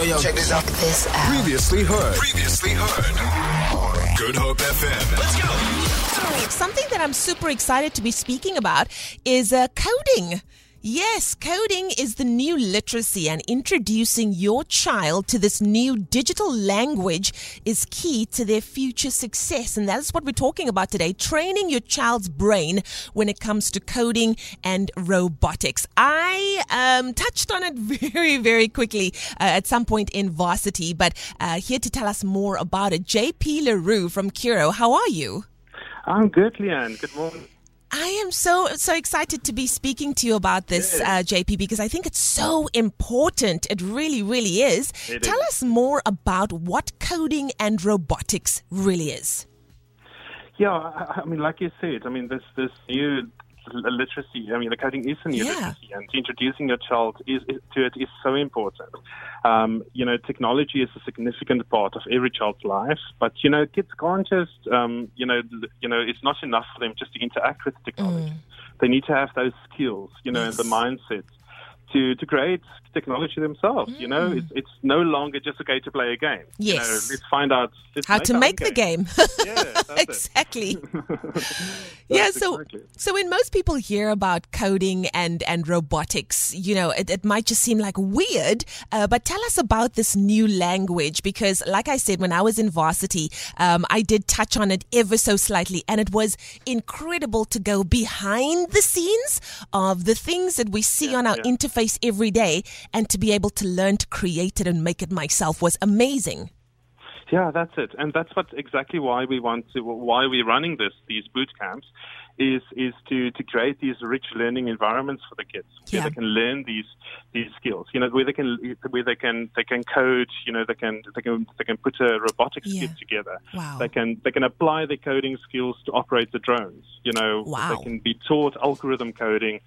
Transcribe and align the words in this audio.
Yo, 0.00 0.06
yo, 0.06 0.18
check 0.18 0.34
this 0.34 0.50
out. 0.50 0.64
This 0.64 1.06
out. 1.08 1.28
Previously 1.28 1.82
heard. 1.82 2.16
Previously 2.16 2.70
heard. 2.70 4.16
Good 4.16 4.34
Hope 4.34 4.56
FM. 4.56 5.18
Let's 5.18 5.42
go. 5.42 6.48
Something 6.48 6.86
that 6.90 7.02
I'm 7.02 7.12
super 7.12 7.50
excited 7.50 7.92
to 7.92 8.00
be 8.00 8.10
speaking 8.10 8.56
about 8.56 8.88
is 9.26 9.52
uh, 9.52 9.66
coding. 9.76 10.40
Yes, 10.82 11.34
coding 11.34 11.90
is 11.98 12.14
the 12.14 12.24
new 12.24 12.58
literacy, 12.58 13.28
and 13.28 13.42
introducing 13.46 14.32
your 14.32 14.64
child 14.64 15.26
to 15.26 15.38
this 15.38 15.60
new 15.60 15.98
digital 15.98 16.50
language 16.50 17.60
is 17.66 17.86
key 17.90 18.24
to 18.32 18.46
their 18.46 18.62
future 18.62 19.10
success. 19.10 19.76
And 19.76 19.86
that's 19.86 20.14
what 20.14 20.24
we're 20.24 20.32
talking 20.32 20.70
about 20.70 20.90
today 20.90 21.12
training 21.12 21.68
your 21.68 21.80
child's 21.80 22.30
brain 22.30 22.80
when 23.12 23.28
it 23.28 23.40
comes 23.40 23.70
to 23.72 23.80
coding 23.80 24.38
and 24.64 24.90
robotics. 24.96 25.86
I 25.98 26.62
um, 26.70 27.12
touched 27.12 27.52
on 27.52 27.62
it 27.62 27.74
very, 28.14 28.38
very 28.38 28.68
quickly 28.68 29.12
uh, 29.32 29.52
at 29.52 29.66
some 29.66 29.84
point 29.84 30.08
in 30.14 30.30
varsity, 30.30 30.94
but 30.94 31.12
uh, 31.40 31.60
here 31.60 31.78
to 31.78 31.90
tell 31.90 32.06
us 32.06 32.24
more 32.24 32.56
about 32.56 32.94
it, 32.94 33.04
JP 33.04 33.64
Le 33.64 33.76
Roux 33.76 34.08
from 34.08 34.30
Curro. 34.30 34.72
How 34.72 34.94
are 34.94 35.08
you? 35.08 35.44
I'm 36.06 36.30
good, 36.30 36.58
Leigh-Anne. 36.58 36.96
Good 36.96 37.14
morning. 37.14 37.46
I 37.92 38.06
am 38.24 38.30
so 38.30 38.68
so 38.76 38.94
excited 38.94 39.42
to 39.44 39.52
be 39.52 39.66
speaking 39.66 40.14
to 40.14 40.26
you 40.26 40.36
about 40.36 40.68
this, 40.68 41.00
uh, 41.00 41.22
JP, 41.24 41.58
because 41.58 41.80
I 41.80 41.88
think 41.88 42.06
it's 42.06 42.20
so 42.20 42.68
important. 42.72 43.66
It 43.68 43.82
really, 43.82 44.22
really 44.22 44.62
is. 44.62 44.92
It 45.08 45.22
Tell 45.22 45.38
is. 45.40 45.48
us 45.48 45.62
more 45.62 46.00
about 46.06 46.52
what 46.52 46.98
coding 47.00 47.50
and 47.58 47.84
robotics 47.84 48.62
really 48.70 49.10
is. 49.10 49.46
Yeah, 50.56 50.70
I, 50.70 51.22
I 51.22 51.24
mean, 51.24 51.40
like 51.40 51.60
you 51.60 51.70
said, 51.80 52.02
I 52.04 52.10
mean, 52.10 52.28
this 52.28 52.42
this 52.56 52.70
new 52.88 53.22
literacy. 53.72 54.48
I 54.54 54.58
mean, 54.58 54.70
coding 54.80 55.08
is 55.08 55.16
a 55.24 55.28
new 55.28 55.44
Yeah. 55.44 55.50
literacy, 55.50 55.88
and 55.94 56.08
introducing 56.14 56.68
your 56.68 56.78
child 56.78 57.16
is, 57.26 57.42
is, 57.48 57.58
to 57.74 57.86
it 57.86 57.94
is 57.96 58.08
so 58.22 58.34
important. 58.34 58.90
Um, 59.44 59.82
you 59.92 60.04
know, 60.04 60.16
technology 60.16 60.82
is 60.82 60.88
a 60.96 61.00
significant 61.04 61.68
part 61.70 61.96
of 61.96 62.02
every 62.10 62.30
child's 62.30 62.64
life, 62.64 62.98
but 63.18 63.32
you 63.42 63.50
know, 63.50 63.66
kids 63.66 63.88
can't 63.98 64.26
just, 64.28 64.60
um, 64.72 65.08
you 65.16 65.26
know, 65.26 65.40
you 65.80 65.88
know, 65.88 66.00
it's 66.00 66.22
not 66.22 66.36
enough 66.42 66.66
for 66.74 66.80
them 66.80 66.94
just 66.98 67.12
to 67.14 67.20
interact 67.20 67.64
with 67.64 67.74
technology. 67.84 68.34
They 68.80 68.88
need 68.88 69.04
to 69.04 69.14
have 69.14 69.28
those 69.36 69.52
skills, 69.72 70.10
you 70.24 70.32
know, 70.32 70.42
Yes. 70.44 70.50
and 70.50 70.58
the 70.58 70.64
mindset. 70.64 71.24
To, 71.92 72.14
to 72.14 72.26
create 72.26 72.60
technology 72.94 73.40
themselves, 73.40 73.92
you 73.98 74.06
know, 74.06 74.30
it's, 74.32 74.46
it's 74.54 74.70
no 74.82 75.00
longer 75.00 75.40
just 75.40 75.60
okay 75.60 75.80
to 75.80 75.90
play 75.90 76.12
a 76.12 76.16
game. 76.16 76.44
You 76.58 76.74
know, 76.74 76.80
Yes. 76.82 77.10
let's 77.10 77.22
find 77.30 77.52
out 77.52 77.72
let's 77.96 78.06
How 78.06 78.18
make 78.18 78.24
to 78.26 78.38
make 78.38 78.60
the 78.60 78.70
game. 78.70 79.06
Yeah, 79.44 79.54
that's 79.64 79.90
it. 79.90 80.08
exactly. 80.08 80.76
yeah, 82.08 82.30
so 82.30 82.58
exactly. 82.58 82.82
so 82.96 83.14
when 83.14 83.30
most 83.30 83.52
people 83.52 83.76
hear 83.76 84.08
about 84.10 84.50
coding 84.52 85.06
and 85.08 85.42
and 85.44 85.66
robotics, 85.68 86.54
you 86.54 86.74
know, 86.74 86.90
it, 86.90 87.10
it 87.10 87.24
might 87.24 87.46
just 87.46 87.62
seem 87.62 87.78
like 87.78 87.96
weird. 87.98 88.64
Uh, 88.92 89.06
but 89.06 89.24
tell 89.24 89.42
us 89.44 89.58
about 89.58 89.94
this 89.94 90.14
new 90.14 90.46
language 90.46 91.22
because, 91.22 91.62
like 91.66 91.88
I 91.88 91.96
said, 91.96 92.20
when 92.20 92.32
I 92.32 92.42
was 92.42 92.58
in 92.58 92.70
varsity, 92.70 93.30
um, 93.58 93.84
I 93.90 94.02
did 94.02 94.28
touch 94.28 94.56
on 94.56 94.70
it 94.70 94.84
ever 94.92 95.16
so 95.16 95.36
slightly, 95.36 95.82
and 95.88 96.00
it 96.00 96.12
was 96.12 96.36
incredible 96.66 97.44
to 97.46 97.58
go 97.58 97.82
behind 97.84 98.70
the 98.70 98.82
scenes 98.82 99.40
of 99.72 100.04
the 100.04 100.14
things 100.14 100.56
that 100.56 100.70
we 100.70 100.82
see 100.82 101.14
on 101.14 101.26
our 101.26 101.36
yeah. 101.38 101.52
interface 101.52 101.79
every 102.02 102.30
day, 102.30 102.62
and 102.92 103.08
to 103.08 103.18
be 103.18 103.32
able 103.32 103.50
to 103.50 103.66
learn 103.66 103.96
to 103.98 104.06
create 104.06 104.60
it 104.60 104.66
and 104.66 104.82
make 104.84 105.02
it 105.02 105.10
myself 105.10 105.62
was 105.62 105.76
amazing. 105.80 106.50
Yeah, 107.32 107.52
that's 107.52 107.72
it, 107.76 107.92
and 107.96 108.12
that's 108.12 108.34
what 108.34 108.46
exactly 108.52 108.98
why 108.98 109.24
we 109.24 109.38
want 109.38 109.64
to, 109.72 109.82
why 109.82 110.26
we're 110.26 110.44
running 110.44 110.78
this, 110.78 110.92
these 111.06 111.28
boot 111.28 111.50
camps, 111.60 111.86
is 112.38 112.62
is 112.74 112.92
to 113.08 113.30
to 113.32 113.42
create 113.44 113.78
these 113.80 113.96
rich 114.02 114.24
learning 114.34 114.66
environments 114.66 115.22
for 115.28 115.36
the 115.36 115.44
kids, 115.44 115.68
Yeah. 115.86 116.00
where 116.00 116.10
they 116.10 116.14
can 116.14 116.24
learn 116.24 116.64
these 116.64 116.86
these 117.32 117.50
skills. 117.58 117.86
You 117.94 118.00
know, 118.00 118.08
where 118.08 118.24
they 118.24 118.32
can 118.32 118.76
where 118.88 119.04
they 119.04 119.14
can 119.14 119.48
they 119.54 119.62
can 119.62 119.84
code. 119.84 120.28
You 120.46 120.52
know, 120.54 120.64
they 120.66 120.74
can 120.74 121.02
they 121.14 121.22
can 121.22 121.46
they 121.58 121.64
can 121.64 121.76
put 121.76 122.00
a 122.00 122.18
robotics 122.18 122.66
Yeah. 122.66 122.80
kit 122.88 122.98
together. 122.98 123.38
Wow. 123.54 123.76
They 123.78 123.88
can 123.88 124.20
they 124.24 124.32
can 124.32 124.42
apply 124.42 124.86
their 124.86 124.96
coding 124.96 125.36
skills 125.46 125.76
to 125.86 125.92
operate 125.92 126.32
the 126.32 126.40
drones. 126.40 126.84
You 127.04 127.12
know, 127.12 127.44
Wow. 127.46 127.76
they 127.76 127.82
can 127.84 127.98
be 128.00 128.14
taught 128.26 128.56
algorithm 128.60 129.12
coding. 129.12 129.60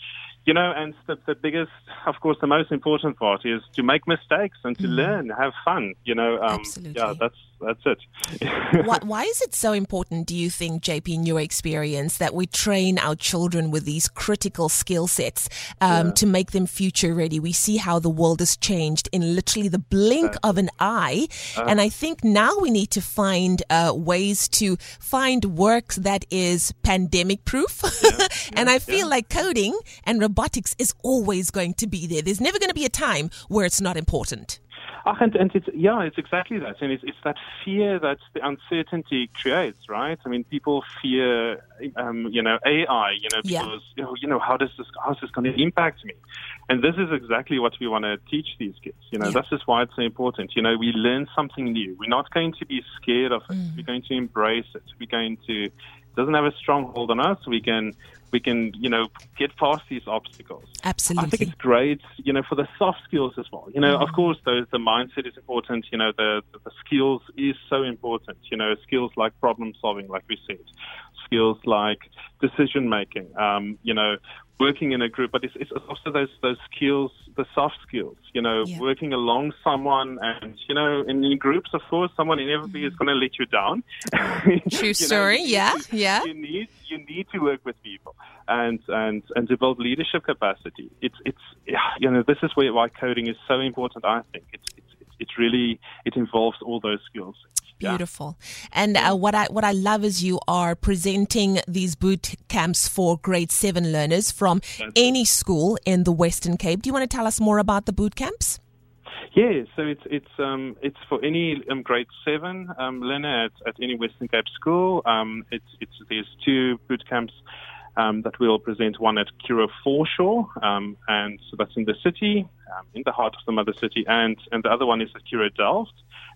You 0.46 0.54
know, 0.54 0.74
and 0.76 0.94
the, 1.08 1.18
the 1.26 1.36
biggest, 1.36 1.72
of 2.06 2.16
course, 2.20 2.38
the 2.42 2.48
most 2.48 2.70
important 2.72 3.18
part 3.18 3.46
is 3.46 3.62
to 3.76 3.84
make 3.84 4.06
mistakes 4.08 4.58
and 4.66 4.78
to 4.80 4.88
learn, 4.88 5.30
have 5.30 5.54
fun. 5.64 5.94
You 6.04 6.16
know, 6.16 6.42
um, 6.42 6.59
Mm. 6.59 6.59
Absolutely. 6.59 7.02
yeah, 7.02 7.14
that's 7.20 7.36
that's 7.66 7.81
it. 7.85 8.85
why, 8.85 9.00
why 9.03 9.24
is 9.24 9.41
it 9.41 9.53
so 9.56 9.74
important, 9.74 10.28
do 10.28 10.35
you 10.35 10.50
think, 10.50 10.84
JP, 10.84 11.13
in 11.13 11.25
your 11.25 11.40
experience, 11.40 12.18
that 12.18 12.34
we 12.34 12.46
train 12.46 12.97
our 13.00 13.16
children 13.16 13.72
with 13.72 13.85
these 13.85 14.07
critical 14.07 14.69
skill 14.69 15.07
sets 15.07 15.50
um, 15.81 16.13
to 16.13 16.25
make 16.25 16.52
them 16.52 16.66
future 16.66 17.13
ready? 17.13 17.40
We 17.40 17.52
see 17.52 17.78
how 17.78 18.00
the 18.00 18.09
world 18.09 18.40
has 18.40 18.57
changed 18.57 19.09
in 19.12 19.35
literally 19.35 19.68
the 19.68 19.79
blink 19.79 20.35
of 20.44 20.57
an 20.57 20.69
eye. 20.79 21.28
Uh. 21.57 21.66
and 21.68 21.81
I 21.81 21.90
think 21.90 22.23
now 22.23 22.57
we 22.59 22.69
need 22.69 22.91
to 22.91 23.02
find 23.02 23.62
uh, 23.69 23.94
ways 23.96 24.47
to 24.50 24.78
find 25.00 25.46
work 25.46 25.94
that 25.96 26.25
is 26.29 26.73
pandemic 26.84 27.46
proof. 27.46 27.84
and 28.53 28.69
I 28.69 28.79
feel 28.79 29.07
like 29.07 29.29
coding 29.29 29.78
and 30.03 30.22
robotics 30.22 30.75
is 30.78 30.94
always 31.03 31.52
going 31.52 31.73
to 31.75 31.88
be 31.88 32.07
there. 32.07 32.22
There's 32.22 32.41
never 32.41 32.59
going 32.59 32.69
to 32.69 32.75
be 32.75 32.85
a 32.85 32.90
time 32.90 33.29
where 33.47 33.66
it's 33.66 33.81
not 33.81 33.97
important. 33.97 34.59
Ah, 35.06 35.18
and, 35.19 35.36
and 35.36 35.52
it's, 35.53 35.68
yeah, 35.74 36.02
it's 36.03 36.18
exactly 36.18 36.59
that. 36.59 36.81
And 36.81 36.90
it's, 36.91 37.03
it's 37.03 37.18
that 37.25 37.36
fear 37.66 38.00
that 38.00 38.19
the 38.34 38.46
uncertainty 38.47 39.30
creates, 39.34 39.90
right? 39.90 40.18
I 40.25 40.30
mean, 40.30 40.46
people 40.46 40.81
fear, 41.02 41.62
um, 41.97 42.28
you 42.31 42.41
know, 42.41 42.58
AI, 42.66 43.12
you 43.19 43.28
know, 43.34 43.41
Yeah. 43.44 43.64
because, 43.64 43.81
you 43.97 44.03
know, 44.03 44.16
you 44.22 44.28
know, 44.30 44.40
how 44.40 44.56
does 44.56 44.69
this, 44.78 44.88
how's 45.03 45.19
this 45.19 45.30
going 45.31 45.52
to 45.52 45.62
impact 45.62 46.06
me? 46.06 46.14
And 46.69 46.81
this 46.81 46.96
is 46.97 47.12
exactly 47.12 47.59
what 47.59 47.74
we 47.81 47.88
want 47.90 48.06
to 48.06 48.18
teach 48.31 48.47
these 48.59 48.75
kids. 48.81 48.96
You 49.12 49.19
know, 49.19 49.25
Yeah. 49.25 49.41
this 49.41 49.47
is 49.52 49.62
why 49.66 49.81
it's 49.84 49.96
so 49.96 50.03
important. 50.03 50.56
You 50.56 50.62
know, 50.62 50.78
we 50.78 50.94
learn 50.94 51.28
something 51.35 51.66
new. 51.74 51.97
We're 52.00 52.08
not 52.08 52.30
going 52.34 52.53
to 52.59 52.66
be 52.66 52.81
scared 52.96 53.34
of 53.34 53.41
it. 53.50 53.56
Mm. 53.58 53.75
We're 53.75 53.84
going 53.84 54.03
to 54.03 54.14
embrace 54.14 54.68
it. 54.74 54.84
We're 55.02 55.08
going 55.12 55.38
to, 55.47 55.66
it 55.66 55.74
doesn't 56.16 56.34
have 56.34 56.46
a 56.46 56.56
stronghold 56.56 57.12
on 57.12 57.20
us. 57.20 57.40
We 57.46 57.59
can, 57.59 57.94
we 58.34 58.40
can, 58.40 58.74
you 58.76 58.90
know, 58.90 59.08
get 59.38 59.56
past 59.58 59.84
these 59.90 60.02
obstacles. 60.08 60.66
Absolutely. 60.84 61.28
I 61.28 61.30
think 61.30 61.42
it's 61.44 61.62
great, 61.62 62.02
you 62.18 62.34
know, 62.34 62.42
for 62.50 62.56
the 62.56 62.68
soft 62.80 63.00
skills 63.08 63.34
as 63.38 63.46
well. 63.52 63.70
You 63.74 63.80
know, 63.80 63.96
of 63.98 64.10
course, 64.14 64.38
the, 64.44 64.66
the 64.72 64.80
mindset 64.80 65.28
is 65.28 65.38
important. 65.38 65.86
You 65.92 66.00
know, 66.00 66.12
the, 66.18 66.42
the 66.52 66.72
skills 66.84 67.22
is 67.38 67.56
so 67.70 67.84
important. 67.84 68.40
You 68.52 68.58
know, 68.58 68.76
skills 68.86 69.12
like 69.16 69.40
problem 69.40 69.74
solving, 69.80 70.08
like 70.08 70.24
we 70.28 70.38
said, 70.48 70.66
skills 71.26 71.60
like 71.66 72.00
decision 72.42 72.90
making. 72.90 73.28
Um, 73.38 73.78
you 73.84 73.94
know, 73.94 74.18
working 74.59 74.91
in 74.91 75.02
a 75.02 75.09
group, 75.09 75.31
but 75.31 75.44
it's, 75.44 75.53
it's 75.58 75.72
also 75.72 76.12
those 76.12 76.30
those 76.41 76.58
skills, 76.74 77.12
the 77.36 77.46
soft 77.56 77.75
skills. 77.88 78.18
You 78.34 78.41
know, 78.41 78.64
Yeah. 78.66 78.80
working 78.80 79.14
along 79.14 79.53
someone, 79.64 80.19
and 80.22 80.56
you 80.68 80.75
know, 80.75 81.02
in, 81.02 81.24
in 81.24 81.38
groups, 81.38 81.72
of 81.74 81.81
course, 81.90 82.12
someone 82.16 82.40
inevitably 82.40 82.86
is 82.86 82.94
mm. 82.94 82.97
going 82.97 83.09
to 83.09 83.16
let 83.16 83.38
you 83.40 83.46
down. 83.46 83.84
True 84.14 84.53
You 84.81 84.88
know, 84.88 84.94
story. 84.94 85.41
you- 85.41 85.47
Yeah. 85.58 85.74
you- 85.75 86.00
Yeah. 86.00 86.24
You 86.25 86.34
need 86.34 86.68
you 86.88 86.97
need 87.06 87.28
to 87.34 87.40
work 87.40 87.62
with 87.66 87.81
people 87.84 88.16
and 88.47 88.80
and 88.88 89.24
and 89.36 89.47
build 89.59 89.80
leadership 89.80 90.24
capacity. 90.25 90.90
It's 91.02 91.16
it's 91.25 91.46
you 92.00 92.09
know 92.12 92.24
this 92.25 92.38
is 92.44 92.52
where 92.56 92.72
why 92.74 92.90
coding 92.90 93.28
is 93.28 93.38
so 93.47 93.59
important. 93.59 94.06
I 94.06 94.22
think 94.31 94.46
it's 94.53 94.68
it's 94.78 94.91
it's, 95.02 95.12
it's 95.20 95.38
really 95.38 95.80
it 96.06 96.16
involves 96.16 96.58
all 96.62 96.80
those 96.80 97.00
skills. 97.09 97.35
Beautiful. 97.79 98.38
And 98.72 98.95
uh, 98.95 99.16
what 99.16 99.35
I 99.35 99.45
what 99.47 99.63
I 99.63 99.72
love 99.72 100.03
is 100.03 100.23
you 100.23 100.39
are 100.47 100.75
presenting 100.75 101.59
these 101.67 101.95
boot 101.95 102.35
camps 102.47 102.88
for 102.88 103.17
grade 103.17 103.51
seven 103.51 103.91
learners 103.91 104.31
from 104.31 104.61
any 104.95 105.25
school 105.25 105.78
in 105.85 106.03
the 106.03 106.11
Western 106.11 106.57
Cape. 106.57 106.81
Do 106.81 106.89
you 106.89 106.94
want 106.94 107.09
to 107.09 107.16
tell 107.16 107.28
us 107.28 107.39
more 107.39 107.57
about 107.57 107.85
the 107.85 107.94
boot 107.94 108.16
camps? 108.16 108.59
Yeah, 109.35 109.63
so 109.75 109.81
it's 109.81 110.03
it's 110.06 110.29
um 110.38 110.78
it's 110.81 110.97
for 111.09 111.23
any 111.25 111.61
um, 111.69 111.81
grade 111.81 112.07
seven 112.23 112.69
um, 112.78 113.01
learner 113.01 113.45
at, 113.45 113.51
at 113.66 113.75
any 113.81 113.95
Western 113.95 114.28
Cape 114.28 114.45
school. 114.53 115.01
Um, 115.05 115.44
it's 115.51 115.66
it's 115.81 115.94
there's 116.07 116.28
two 116.45 116.78
boot 116.88 117.03
camps 117.09 117.34
um, 117.97 118.22
that 118.22 118.40
we'll 118.40 118.59
present. 118.59 119.00
One 119.00 119.17
at 119.17 119.28
Curro 119.44 119.69
Foreshore, 119.84 120.47
um, 120.61 120.97
and 121.07 121.40
so 121.50 121.55
that's 121.57 121.75
in 121.75 121.85
the 121.85 121.95
city, 122.03 122.47
um, 122.78 122.85
in 122.94 123.01
the 123.05 123.11
heart 123.11 123.35
of 123.35 123.44
the 123.47 123.51
mother 123.51 123.73
city, 123.79 124.05
and 124.07 124.38
and 124.51 124.63
the 124.63 124.69
other 124.69 124.85
one 124.85 125.01
is 125.01 125.09
at 125.16 125.22
Curro 125.26 125.53
Delft. 125.55 125.93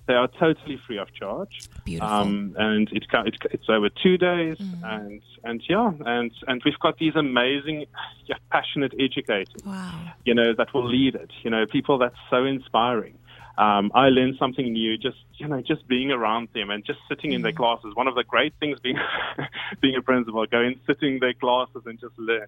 They 0.08 0.14
are 0.14 0.30
totally 0.40 0.80
free 0.88 0.98
of 0.98 1.14
charge. 1.14 1.70
Beautiful. 1.84 2.08
Um, 2.10 2.56
and 2.58 2.90
it, 2.92 3.06
it, 3.12 3.36
it's 3.52 3.70
over 3.70 3.90
two 3.90 4.18
days, 4.18 4.58
and 4.84 5.22
and 5.44 5.62
yeah, 5.70 5.92
and 6.06 6.32
and 6.48 6.62
we've 6.64 6.80
got 6.80 6.98
these 6.98 7.16
amazing, 7.16 7.86
yeah, 8.26 8.38
passionate 8.52 8.94
educators 9.00 9.64
Wow. 9.66 10.14
you 10.26 10.34
know, 10.34 10.54
that 10.58 10.74
will 10.74 10.88
lead 10.88 11.16
it. 11.16 11.32
You 11.44 11.52
know, 11.52 11.66
people 11.66 11.98
that's 11.98 12.16
so 12.30 12.46
inspiring. 12.46 13.18
Um, 13.58 13.92
I 13.96 14.10
learn 14.10 14.36
something 14.38 14.72
new 14.72 14.98
just 14.98 15.18
you 15.38 15.48
know, 15.48 15.62
just 15.62 15.88
being 15.88 16.12
around 16.12 16.50
them 16.54 16.70
and 16.70 16.84
just 16.86 17.00
sitting 17.08 17.32
in 17.32 17.42
their 17.44 17.52
Mm. 17.52 17.58
classes. 17.58 17.96
One 17.96 18.08
of 18.08 18.16
the 18.16 18.24
great 18.24 18.54
things 18.60 18.80
being 18.80 18.98
being 19.82 19.96
a 19.96 20.02
principal, 20.02 20.46
go 20.48 20.62
in, 20.62 20.80
sitting 20.88 21.16
in 21.16 21.20
their 21.20 21.34
classes 21.34 21.84
and 21.86 22.00
just 22.00 22.18
learn. 22.18 22.48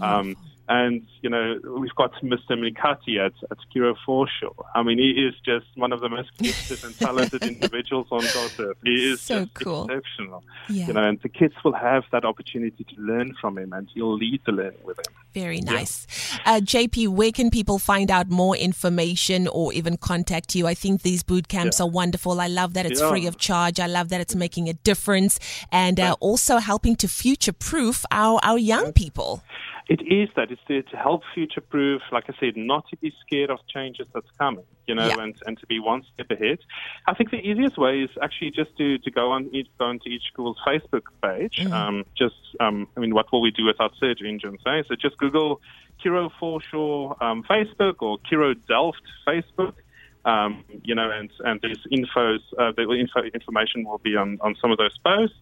Um, 0.00 0.36
and 0.66 1.06
you 1.20 1.28
know, 1.28 1.60
we've 1.78 1.94
got 1.94 2.12
Mr. 2.22 2.52
Mikati 2.52 3.18
at 3.24 3.34
at 3.50 3.58
Curro 3.74 3.94
Foreshore. 4.06 4.54
I 4.74 4.82
mean, 4.82 4.98
he 4.98 5.10
is 5.28 5.34
just 5.44 5.66
one 5.76 5.92
of 5.92 6.00
the 6.00 6.08
most 6.08 6.30
gifted 6.38 6.82
and 6.84 6.98
talented 6.98 7.42
individuals 7.44 8.08
on 8.10 8.20
God's 8.20 8.58
earth. 8.58 8.78
He 8.82 9.12
is 9.12 9.20
So 9.20 9.40
just 9.42 9.54
cool. 9.54 9.84
exceptional. 9.84 10.42
Yeah. 10.70 10.86
You 10.86 10.92
know, 10.94 11.04
and 11.04 11.20
the 11.20 11.28
kids 11.28 11.54
will 11.64 11.74
have 11.74 12.04
that 12.12 12.24
opportunity 12.24 12.82
to 12.84 12.94
learn 12.98 13.34
from 13.40 13.58
him, 13.58 13.72
and 13.74 13.88
he'll 13.94 14.14
lead 14.16 14.40
the 14.46 14.52
learning 14.52 14.80
with 14.84 14.98
him. 14.98 15.12
Very 15.34 15.60
nice. 15.60 16.06
Uh, 16.46 16.60
JP, 16.62 17.08
where 17.08 17.32
can 17.32 17.50
people 17.50 17.78
find 17.78 18.10
out 18.10 18.30
more 18.30 18.56
information 18.56 19.46
or 19.48 19.72
even 19.74 19.96
contact 19.98 20.54
you? 20.54 20.66
I 20.66 20.74
think 20.74 21.02
these 21.02 21.22
boot 21.22 21.48
camps 21.48 21.78
Yeah. 21.78 21.84
are 21.86 21.90
wonderful. 21.90 22.23
I 22.40 22.48
love 22.48 22.74
that 22.74 22.86
it's 22.86 23.00
Yeah. 23.00 23.10
free 23.10 23.26
of 23.26 23.36
charge. 23.38 23.78
I 23.80 23.86
love 23.86 24.08
that 24.10 24.20
it's 24.20 24.34
making 24.34 24.68
a 24.68 24.72
difference 24.72 25.38
and 25.70 25.98
uh, 26.00 26.16
also 26.20 26.58
helping 26.58 26.96
to 26.96 27.08
future 27.08 27.52
proof 27.52 28.04
our, 28.10 28.38
our 28.42 28.58
young 28.58 28.92
people. 28.92 29.42
It 29.86 30.00
is 30.00 30.30
that. 30.36 30.50
It's 30.50 30.62
there 30.66 30.80
to 30.80 30.96
help 30.96 31.20
future 31.34 31.60
proof, 31.60 32.00
like 32.10 32.24
I 32.30 32.34
said, 32.40 32.56
not 32.56 32.88
to 32.88 32.96
be 32.96 33.12
scared 33.26 33.50
of 33.50 33.58
changes 33.68 34.06
that's 34.14 34.30
coming, 34.38 34.64
you 34.86 34.94
know, 34.94 35.06
Yeah. 35.06 35.20
and, 35.22 35.34
and 35.46 35.58
to 35.58 35.66
be 35.66 35.78
one 35.78 36.02
step 36.14 36.30
ahead. 36.30 36.60
I 37.06 37.12
think 37.12 37.30
the 37.30 37.36
easiest 37.36 37.76
way 37.76 38.00
is 38.00 38.08
actually 38.22 38.50
just 38.52 38.74
to, 38.78 38.96
to 38.96 39.10
go 39.10 39.30
on 39.32 39.50
each 39.52 39.68
go 39.78 39.84
onto 39.84 40.08
each 40.08 40.22
school's 40.32 40.56
Facebook 40.66 41.02
page. 41.22 41.66
Um, 41.66 42.04
just 42.16 42.34
um, 42.60 42.88
I 42.96 43.00
mean, 43.00 43.12
what 43.14 43.30
will 43.30 43.42
we 43.42 43.50
do 43.50 43.66
without 43.66 43.92
search 44.00 44.20
engines, 44.26 44.60
eh? 44.66 44.84
So 44.88 44.94
just 44.96 45.18
Google 45.18 45.60
Curro 46.02 46.30
Foreshore 46.40 47.22
um, 47.22 47.42
Facebook 47.42 47.96
or 48.00 48.16
Curro 48.18 48.54
Delft 48.66 49.02
Facebook. 49.28 49.74
Um, 50.24 50.64
you 50.82 50.94
know, 50.94 51.10
and 51.10 51.30
and 51.44 51.60
there's 51.60 51.86
infos, 51.92 52.40
uh, 52.58 52.72
the 52.76 52.90
info 52.92 53.22
information 53.34 53.84
will 53.84 53.98
be 53.98 54.16
on, 54.16 54.38
on 54.40 54.54
some 54.60 54.70
of 54.72 54.78
those 54.78 54.96
posts. 55.04 55.36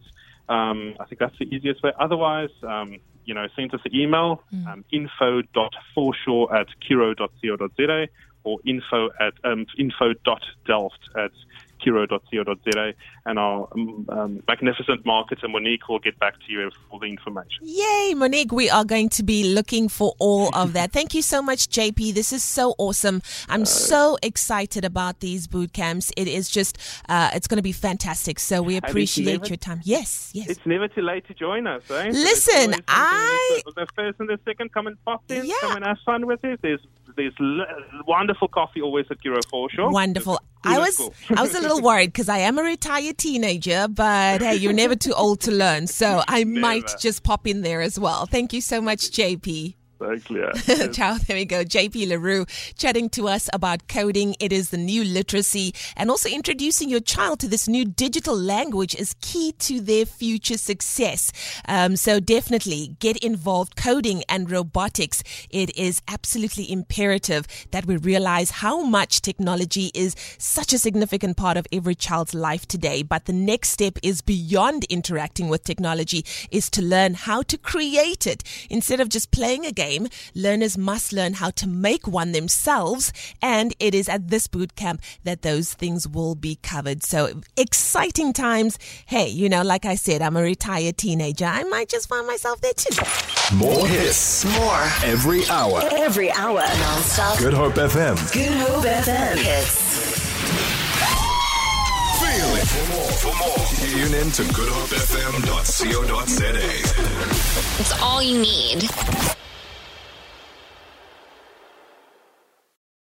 Um, 0.49 0.95
I 0.99 1.05
think 1.05 1.19
that's 1.19 1.37
the 1.39 1.45
easiest 1.45 1.81
way. 1.83 1.93
Otherwise, 1.99 2.49
um, 2.67 2.97
you 3.25 3.33
know, 3.33 3.47
send 3.55 3.73
us 3.73 3.79
an 3.85 3.95
email, 3.95 4.43
um, 4.67 4.83
info.foreshore 4.91 6.55
at 6.55 6.67
curro.co.za 6.81 8.07
or 8.43 8.59
info 8.65 9.09
at 9.21 9.33
um, 9.45 9.65
info.delft 9.77 10.99
at 11.17 11.31
curro.co.za 11.83 12.93
and 13.25 13.39
our 13.39 13.67
um, 13.73 14.05
um, 14.09 14.43
magnificent 14.47 15.03
marketer 15.05 15.49
Monique 15.49 15.87
will 15.89 15.99
get 15.99 16.17
back 16.19 16.35
to 16.45 16.51
you 16.51 16.65
with 16.65 16.73
all 16.89 16.99
the 16.99 17.07
information. 17.07 17.59
Yay, 17.61 18.13
Monique, 18.15 18.51
we 18.51 18.69
are 18.69 18.85
going 18.85 19.09
to 19.09 19.23
be 19.23 19.53
looking 19.53 19.89
for 19.89 20.13
all 20.19 20.49
of 20.55 20.73
that. 20.73 20.91
Thank 20.91 21.13
you 21.13 21.21
so 21.21 21.41
much, 21.41 21.69
JP. 21.69 22.13
This 22.13 22.31
is 22.33 22.43
so 22.43 22.75
awesome. 22.77 23.21
I'm 23.49 23.65
so 23.65 24.17
excited 24.21 24.85
about 24.85 25.19
these 25.19 25.47
boot 25.47 25.73
camps. 25.73 26.11
It 26.17 26.27
is 26.27 26.49
just, 26.49 26.77
uh, 27.09 27.29
it's 27.33 27.47
going 27.47 27.57
to 27.57 27.63
be 27.63 27.71
fantastic. 27.71 28.39
So 28.39 28.61
we 28.61 28.77
appreciate 28.77 29.25
never- 29.25 29.47
your 29.47 29.57
time. 29.57 29.81
Yes, 29.83 30.31
yes. 30.33 30.49
It's 30.49 30.65
never 30.65 30.87
too 30.87 31.01
late 31.01 31.27
to 31.27 31.33
join 31.33 31.67
us, 31.67 31.89
eh? 31.91 32.09
Listen, 32.11 32.71
something 32.73 32.83
I- 32.87 33.61
The, 33.65 33.71
the 33.75 33.87
first 33.95 34.19
and 34.19 34.29
the 34.29 34.39
second, 34.45 34.73
come 34.73 34.87
and 34.87 34.97
pop 35.05 35.23
in, 35.29 35.45
Yeah. 35.45 35.53
come 35.61 35.75
and 35.77 35.85
have 35.85 35.97
fun 36.05 36.25
with 36.27 36.43
it. 36.43 36.59
There's 36.61 36.79
there's 37.15 37.33
l- 37.39 37.65
wonderful 38.07 38.47
coffee 38.47 38.81
always 38.81 39.05
at 39.09 39.17
Curro 39.23 39.39
Foreshore. 39.49 39.91
Wonderful. 39.91 40.39
I 40.63 40.79
was. 40.79 40.99
I 41.35 41.41
was 41.41 41.53
a 41.55 41.61
little 41.61 41.81
worried 41.81 42.07
because 42.07 42.29
I 42.29 42.39
am 42.39 42.57
a 42.57 42.63
retired 42.63 43.17
teenager, 43.17 43.87
but 43.89 44.41
hey, 44.41 44.55
you're 44.55 44.73
never 44.73 44.95
too 44.95 45.13
old 45.13 45.41
to 45.41 45.51
learn. 45.51 45.87
So 45.87 46.23
I 46.27 46.43
might 46.45 46.89
just 46.99 47.23
pop 47.23 47.47
in 47.47 47.61
there 47.61 47.81
as 47.81 47.99
well. 47.99 48.25
Thank 48.25 48.53
you 48.53 48.61
so 48.61 48.79
much, 48.79 49.11
JP. 49.11 49.75
Clear. 50.25 50.51
Ciao, 50.91 51.17
there 51.27 51.37
we 51.37 51.45
go. 51.45 51.63
JP 51.63 52.07
Le 52.09 52.19
Roux 52.19 52.45
chatting 52.77 53.09
to 53.11 53.27
us 53.27 53.49
about 53.53 53.87
coding. 53.87 54.35
It 54.39 54.51
is 54.51 54.69
the 54.69 54.77
new 54.77 55.03
literacy 55.03 55.73
and 55.95 56.09
also 56.09 56.29
introducing 56.29 56.89
your 56.89 56.99
child 56.99 57.39
to 57.39 57.47
this 57.47 57.67
new 57.67 57.85
digital 57.85 58.37
language 58.37 58.95
is 58.95 59.15
key 59.21 59.53
to 59.59 59.79
their 59.79 60.05
future 60.05 60.57
success. 60.57 61.31
Um, 61.67 61.95
so 61.95 62.19
definitely 62.19 62.95
get 62.99 63.17
involved. 63.17 63.75
Coding 63.75 64.23
and 64.29 64.49
robotics. 64.49 65.23
It 65.49 65.75
is 65.77 66.01
absolutely 66.07 66.71
imperative 66.71 67.47
that 67.71 67.85
we 67.85 67.97
realize 67.97 68.51
how 68.51 68.83
much 68.83 69.21
technology 69.21 69.91
is 69.93 70.15
such 70.37 70.73
a 70.73 70.77
significant 70.77 71.37
part 71.37 71.57
of 71.57 71.67
every 71.71 71.95
child's 71.95 72.33
life 72.33 72.67
today. 72.67 73.03
But 73.03 73.25
the 73.25 73.33
next 73.33 73.69
step 73.69 73.97
is 74.03 74.21
beyond 74.21 74.83
interacting 74.85 75.49
with 75.49 75.63
technology 75.63 76.25
is 76.51 76.69
to 76.71 76.81
learn 76.81 77.13
how 77.13 77.41
to 77.43 77.57
create 77.57 78.27
it. 78.27 78.43
Instead 78.69 78.99
of 78.99 79.09
just 79.09 79.31
playing 79.31 79.65
a 79.65 79.71
game, 79.93 80.07
learners 80.35 80.77
must 80.77 81.11
learn 81.13 81.33
how 81.33 81.49
to 81.51 81.67
make 81.67 82.07
one 82.07 82.31
themselves. 82.31 83.11
And 83.41 83.73
it 83.79 83.93
is 83.95 84.07
at 84.09 84.27
this 84.29 84.47
boot 84.47 84.75
camp 84.75 85.01
that 85.23 85.41
those 85.41 85.73
things 85.73 86.07
will 86.07 86.35
be 86.35 86.57
covered. 86.61 87.03
So 87.03 87.41
exciting 87.57 88.33
times. 88.33 88.77
Hey, 89.05 89.27
you 89.29 89.47
know, 89.49 89.61
like 89.63 89.85
I 89.85 89.95
said, 89.95 90.21
I'm 90.21 90.35
a 90.37 90.41
retired 90.41 90.97
teenager. 90.97 91.45
I 91.45 91.63
might 91.63 91.89
just 91.89 92.07
find 92.09 92.25
myself 92.27 92.59
there 92.61 92.73
too. 92.73 92.95
More 93.55 93.87
hits 93.87 94.45
More 94.45 94.83
every 95.03 95.45
hour. 95.49 95.81
every 95.91 96.31
hour. 96.31 96.61
Non-stop. 96.61 97.37
Good 97.39 97.53
Hope 97.53 97.73
FM. 97.75 98.15
Good 98.33 98.51
Hope 98.51 98.83
FM. 98.85 99.37
Hits. 99.37 99.93
Feel 102.19 102.55
it. 102.55 102.67
For 102.67 102.85
more, 102.93 103.11
for 103.23 103.33
more, 103.37 103.57
tune 103.77 104.13
in 104.21 104.31
to 104.31 104.43
goodhopefm.co.za. 104.43 106.53
It's 107.79 107.93
all 108.01 108.21
you 108.21 108.37
need. 108.39 108.89